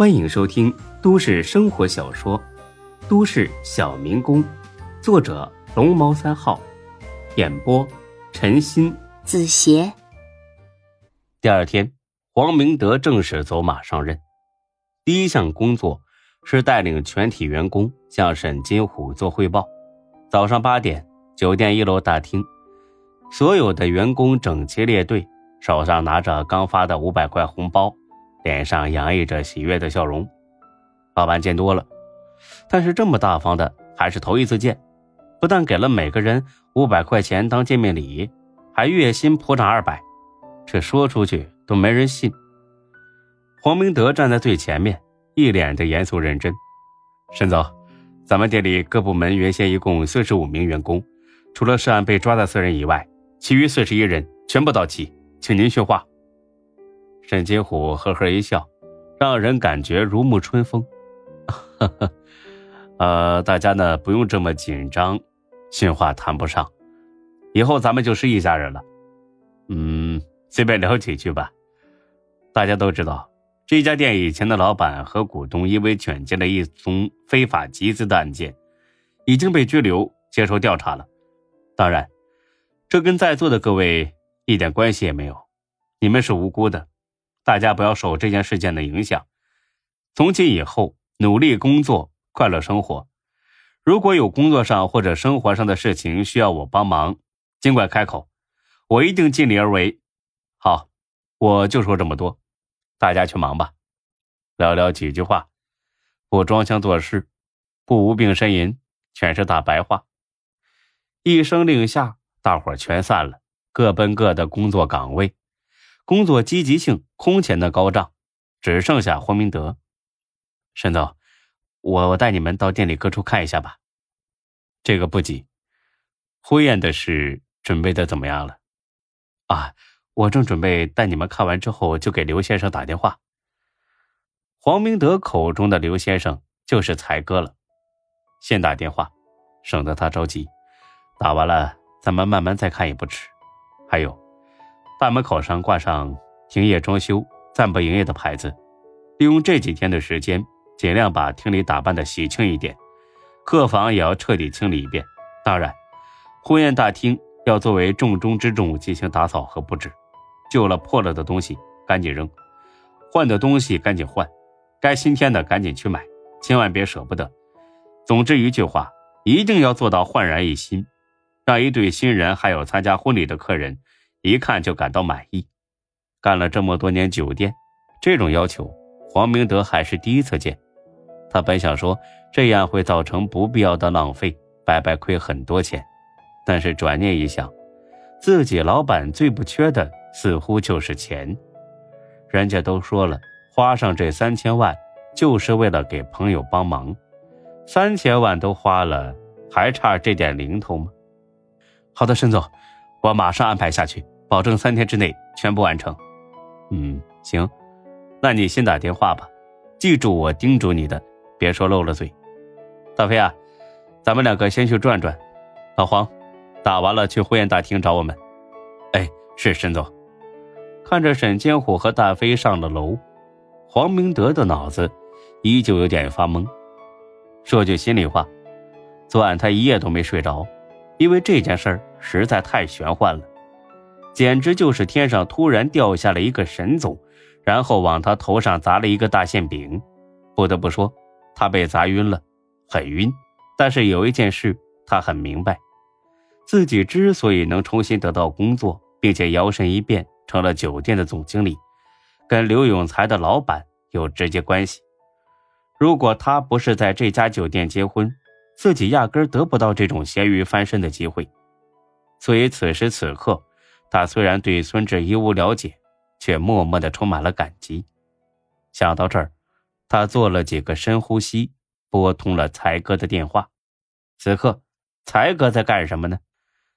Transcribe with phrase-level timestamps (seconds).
[0.00, 2.38] 欢迎收听都市生活小说
[3.06, 4.42] 《都市小民工》，
[5.02, 6.58] 作者龙猫三号，
[7.36, 7.86] 演播
[8.32, 9.92] 陈鑫、子邪。
[11.42, 11.92] 第二天，
[12.32, 14.18] 黄明德正式走马上任，
[15.04, 16.00] 第一项工作
[16.44, 19.68] 是带领全体员工向沈金虎做汇报。
[20.30, 21.06] 早上八点，
[21.36, 22.42] 酒店一楼大厅，
[23.30, 25.28] 所有的员工整齐列队，
[25.60, 27.94] 手上拿着刚发的五百块红包。
[28.44, 30.28] 脸上洋溢着喜悦的笑容，
[31.14, 31.84] 老板见多了，
[32.68, 34.78] 但是这么大方的还是头一次见。
[35.40, 38.30] 不但给了每个人五百块钱当见面礼，
[38.74, 40.00] 还月薪普涨二百，
[40.66, 42.30] 这说出去都没人信。
[43.62, 45.00] 黄明德站在最前面，
[45.34, 46.52] 一脸的严肃认真。
[47.32, 47.64] 沈总，
[48.26, 51.02] 咱们店里各部门原先一共四十五名员工，
[51.54, 53.06] 除了涉案被抓的四人以外，
[53.38, 56.04] 其余四十一人全部到齐，请您训话。
[57.22, 58.68] 沈金虎呵呵一笑，
[59.18, 60.84] 让人感觉如沐春风。
[61.46, 62.12] 呵呵，
[62.98, 65.18] 呃，大家呢不用这么紧张，
[65.70, 66.68] 训话谈不上。
[67.54, 68.82] 以后咱们就是一家人了。
[69.68, 71.50] 嗯，随便聊几句吧。
[72.52, 73.30] 大家都知道，
[73.66, 78.54] 这家店以前的老板和股东因为卷进了一宗非法集资的案件，
[79.24, 81.06] 已经被拘留接受调查了。
[81.76, 82.08] 当然，
[82.88, 84.12] 这跟在座的各位
[84.44, 85.36] 一点关系也没有，
[86.00, 86.88] 你们是无辜的。
[87.50, 89.26] 大家不要受这件事件的影响，
[90.14, 93.08] 从今以后努力工作，快乐生活。
[93.82, 97.16] 如果有工作上或者生活上的事情需要我帮忙，
[97.58, 98.30] 尽管开口，
[98.86, 100.00] 我一定尽力而为。
[100.58, 100.90] 好，
[101.38, 102.38] 我就说这么多，
[102.98, 103.72] 大家去忙吧。
[104.56, 105.48] 寥寥几句话，
[106.28, 107.28] 不装腔作势，
[107.84, 108.78] 不无病呻吟，
[109.12, 110.04] 全是大白话。
[111.24, 113.40] 一声令下，大伙全散了，
[113.72, 115.34] 各奔各的工作岗位。
[116.10, 118.12] 工作积极性空前的高涨，
[118.60, 119.76] 只剩下黄明德。
[120.74, 121.16] 沈总，
[121.82, 123.76] 我我带你们到店里各处看一下吧。
[124.82, 125.46] 这个不急。
[126.42, 128.58] 婚宴的事准备的怎么样了？
[129.46, 129.76] 啊，
[130.14, 133.20] 我正准备带你们看完之后就给刘先生打电话。
[134.58, 137.54] 黄明德口中的刘先生就是才哥了。
[138.42, 139.12] 先打电话，
[139.62, 140.48] 省得他着急。
[141.20, 143.28] 打完了咱们慢慢再看也不迟。
[143.88, 144.18] 还有。
[145.00, 146.14] 大门口上挂上
[146.50, 147.24] 停业装修、
[147.54, 148.54] 暂不营业的牌子，
[149.18, 150.44] 利用这几天的时间，
[150.76, 152.76] 尽量把厅里打扮的喜庆一点，
[153.46, 155.02] 客房也要彻底清理一遍。
[155.42, 155.72] 当然，
[156.44, 159.90] 婚宴大厅要作为重中之重进行打扫和布置，
[160.50, 161.56] 旧了破了的东西
[161.86, 162.28] 赶紧扔，
[163.10, 164.28] 换的东西赶紧换，
[164.82, 166.04] 该新添的赶紧去买，
[166.42, 167.26] 千万别舍不得。
[168.06, 168.90] 总之一句话，
[169.24, 170.84] 一定要做到焕然一新，
[171.46, 173.78] 让一对新人还有参加婚礼的客人。
[174.22, 175.46] 一看就感到满意，
[176.20, 177.54] 干了这么多年酒店，
[178.02, 178.70] 这种要求
[179.08, 180.58] 黄明德还是第一次见。
[181.30, 181.98] 他本想说
[182.32, 184.36] 这样会造成不必要的浪费，
[184.66, 185.82] 白白亏很多钱，
[186.44, 187.50] 但是转念一想，
[188.20, 191.34] 自己老板最不缺的似乎就是钱。
[192.28, 193.18] 人家都说了，
[193.54, 194.76] 花上这三千万
[195.16, 196.94] 就是为了给朋友帮忙，
[197.66, 199.14] 三千万都花了，
[199.50, 200.90] 还差这点零头吗？
[201.94, 202.42] 好的，沈总。
[203.02, 205.94] 我马上安排下去，保证三天之内全部完成。
[206.70, 207.48] 嗯，行，
[208.20, 209.28] 那你先打电话吧，
[209.78, 211.00] 记住我叮嘱你的，
[211.38, 212.12] 别说漏了嘴。
[212.94, 213.32] 大飞啊，
[214.02, 215.16] 咱们两个先去转转。
[215.76, 216.06] 老黄，
[216.62, 218.14] 打完了去婚宴大厅找我们。
[218.92, 219.84] 哎，是沈总。
[220.84, 222.98] 看着沈坚虎和大飞上了楼，
[223.68, 224.90] 黄明德的脑子
[225.42, 226.46] 依旧有点发懵。
[227.44, 228.26] 说句心里话，
[229.08, 230.46] 昨晚他一夜都没睡着。
[231.00, 233.24] 因为这件事儿实在太玄幻了，
[234.12, 237.00] 简直就是天上突然掉下了一个神总，
[237.42, 239.80] 然后往他头上砸了一个大馅饼。
[240.36, 240.92] 不得不说，
[241.34, 242.20] 他被砸晕了，
[242.68, 243.10] 很晕。
[243.56, 245.58] 但是有一件事他很明白，
[246.46, 251.56] 自己之所以能重新得到工作，并且摇身一变成了酒店的总经理，
[252.28, 254.82] 跟刘永才的老板有直接关系。
[255.78, 258.14] 如果他不是在这家酒店结婚，
[258.60, 261.26] 自己压根得不到这种咸鱼翻身的机会，
[262.20, 263.42] 所以此时此刻，
[263.90, 265.78] 他虽然对孙志一无了解，
[266.18, 267.86] 却默默的充满了感激。
[268.70, 269.32] 想到这儿，
[269.88, 271.54] 他做了几个深呼吸，
[271.88, 273.48] 拨通了才哥的电话。
[274.18, 274.60] 此刻，
[275.06, 276.18] 才哥在干什么呢？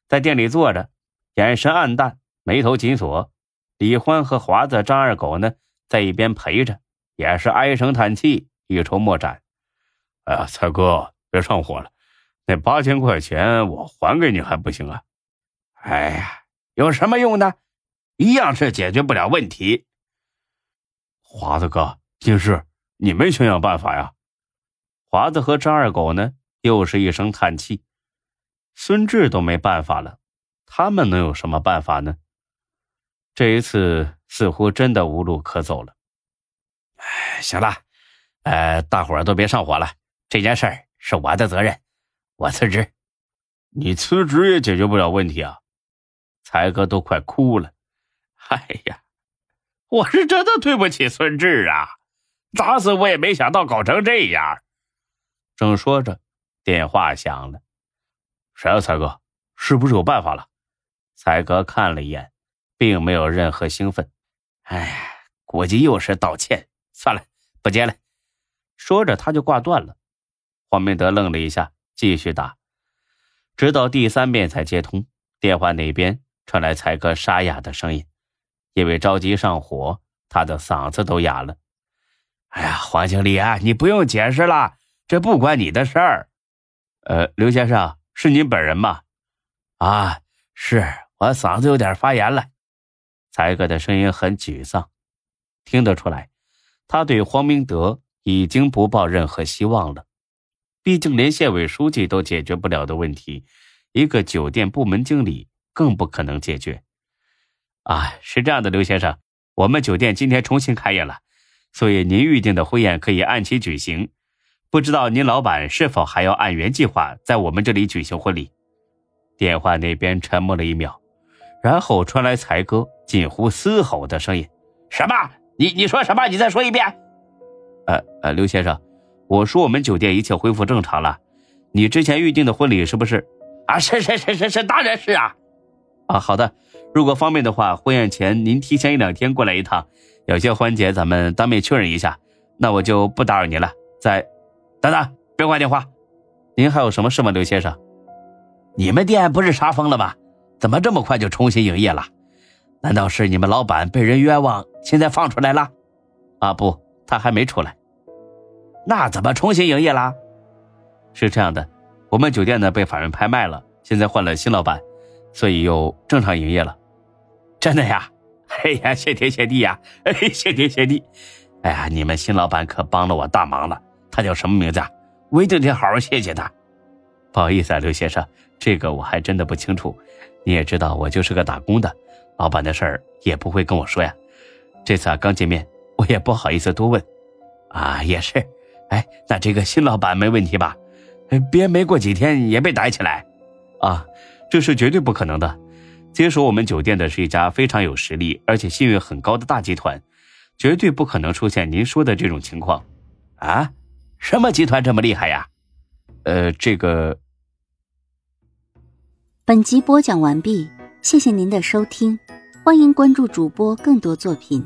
[0.07, 0.89] 在店里坐着，
[1.35, 3.29] 眼神暗淡，眉头紧锁。
[3.77, 5.55] 李欢和华子、张二狗呢，
[5.89, 6.79] 在一边陪着，
[7.17, 9.41] 也是唉声叹气，一筹莫展。
[10.23, 11.12] 哎呀，才哥。
[11.33, 11.91] 别上火了，
[12.45, 15.01] 那八千块钱我还给你还不行啊？
[15.73, 16.43] 哎呀，
[16.75, 17.53] 有什么用呢？
[18.17, 19.87] 一样是解决不了问题。
[21.23, 24.13] 华子哥，金氏，你们想想办法呀。
[25.09, 27.83] 华子和张二狗呢，又是一声叹气。
[28.75, 30.19] 孙志都没办法了，
[30.67, 32.17] 他们能有什么办法呢？
[33.33, 35.95] 这一次似乎真的无路可走了。
[36.97, 37.75] 哎，行了，
[38.43, 39.93] 呃，大伙儿都别上火了，
[40.29, 41.81] 这件事儿是我的责任，
[42.37, 42.93] 我辞职。
[43.71, 45.59] 你辞职也解决不了问题啊！
[46.45, 47.73] 才哥都快哭了。
[48.47, 49.03] 哎呀，
[49.89, 51.89] 我是真的对不起孙志啊！
[52.53, 54.63] 打死我也没想到搞成这样。
[55.57, 56.21] 正说着，
[56.63, 57.61] 电话响了。
[58.55, 59.19] 谁啊，才哥？
[59.57, 60.47] 是不是有办法了？
[61.15, 62.31] 才哥看了一眼，
[62.77, 64.09] 并没有任何兴奋。
[64.61, 66.69] 哎，估计又是道歉。
[66.93, 67.25] 算了，
[67.61, 67.93] 不接了。
[68.77, 69.97] 说着，他就挂断了。
[70.73, 72.57] 黄明德愣了一下，继续打，
[73.55, 75.05] 直到第三遍才接通。
[75.39, 78.07] 电话那边传来才哥沙哑的声音。
[78.73, 81.57] 因为着急上火，他的嗓子都哑了。
[82.47, 84.73] 哎呀，黄经理啊，你不用解释了，
[85.07, 86.29] 这不关你的事儿。
[87.01, 89.01] 呃，刘先生，是您本人吗？
[89.77, 90.21] 啊，
[90.55, 90.83] 是
[91.19, 92.45] 我嗓子有点发炎了。
[93.31, 94.89] 才哥的声音很沮丧，
[95.65, 96.31] 听得出来，
[96.87, 100.07] 他对黄明德已经不抱任何希望了。
[100.83, 103.45] 毕竟连县委书记都解决不了的问题，
[103.93, 106.83] 一个酒店部门经理更不可能解决。
[107.83, 109.17] 啊，是这样的，刘先生，
[109.55, 111.19] 我们酒店今天重新开业了，
[111.71, 114.09] 所以您预定的婚宴可以按期举行。
[114.69, 118.51] 不知道您老板是否还要按原计划在我们这里举行婚礼？
[119.37, 120.99] 电话那边沉默了一秒，
[121.63, 124.47] 然后传来才哥近乎嘶吼的声音
[124.89, 125.15] ：“什么？
[125.57, 126.27] 你你说什么？
[126.27, 126.85] 你再说一遍。
[127.87, 128.79] ”“呃呃，刘先生，
[129.27, 131.19] 我说我们酒店一切恢复正常了，
[131.71, 133.27] 你之前预定的婚礼是不是
[133.67, 135.35] ？”“啊，是是是是是，当然是啊。
[136.07, 136.53] ”“啊，好的。”
[136.93, 139.87] 如果方便的话，婚宴前您提前一两天过来一趟，
[140.27, 142.19] 有些环节咱们当面确认一下。
[142.57, 143.71] 那我就不打扰您了。
[143.99, 144.23] 再，
[144.79, 145.87] 等等，别挂电话。
[146.55, 147.75] 您还有什么事吗，刘先生？
[148.77, 150.13] 你们店不是查封了吗？
[150.59, 152.05] 怎么这么快就重新营业了？
[152.83, 155.69] 难道是你们老板被人冤枉，现在放出来了？
[156.39, 157.75] 啊，不，他还没出来。
[158.85, 160.13] 那怎么重新营业啦？
[161.13, 161.67] 是这样的，
[162.09, 164.81] 我们酒店呢被法院拍卖了，现在换了新老板，
[165.31, 166.75] 所以又正常营业了。
[167.59, 168.09] 真的呀，
[168.63, 171.03] 哎呀，谢天谢地呀， 哎，谢天谢地，
[171.61, 173.81] 哎呀，你们新老板可帮了我大忙了。
[174.11, 174.79] 他叫什么名字？
[174.79, 174.89] 啊？
[175.29, 176.51] 我一定得好好谢谢他。
[177.31, 178.23] 不好意思啊，刘先生，
[178.59, 179.97] 这个我还真的不清楚。
[180.43, 181.91] 你也知道，我就是个打工的，
[182.37, 184.13] 老板的事儿也不会跟我说呀。
[184.83, 185.65] 这次啊，刚见面，
[185.97, 187.01] 我也不好意思多问。
[187.69, 188.45] 啊，也是。
[188.93, 190.77] 哎，那这个新老板没问题吧？
[191.51, 193.25] 别没过几天也被逮起来。
[193.81, 194.05] 啊，
[194.51, 195.59] 这是绝对不可能的。
[196.13, 199.99] 接手我们酒店的是一家非常有实力而且信誉很高的大集团，
[200.59, 202.85] 绝对不可能出现您说的这种情况，
[203.37, 203.71] 啊？
[204.19, 205.47] 什么集团这么厉害呀？
[206.21, 207.17] 呃，这个。
[209.43, 210.69] 本集播讲完毕，
[211.01, 212.19] 谢谢您的收听，
[212.63, 214.63] 欢迎关注主播更多作品。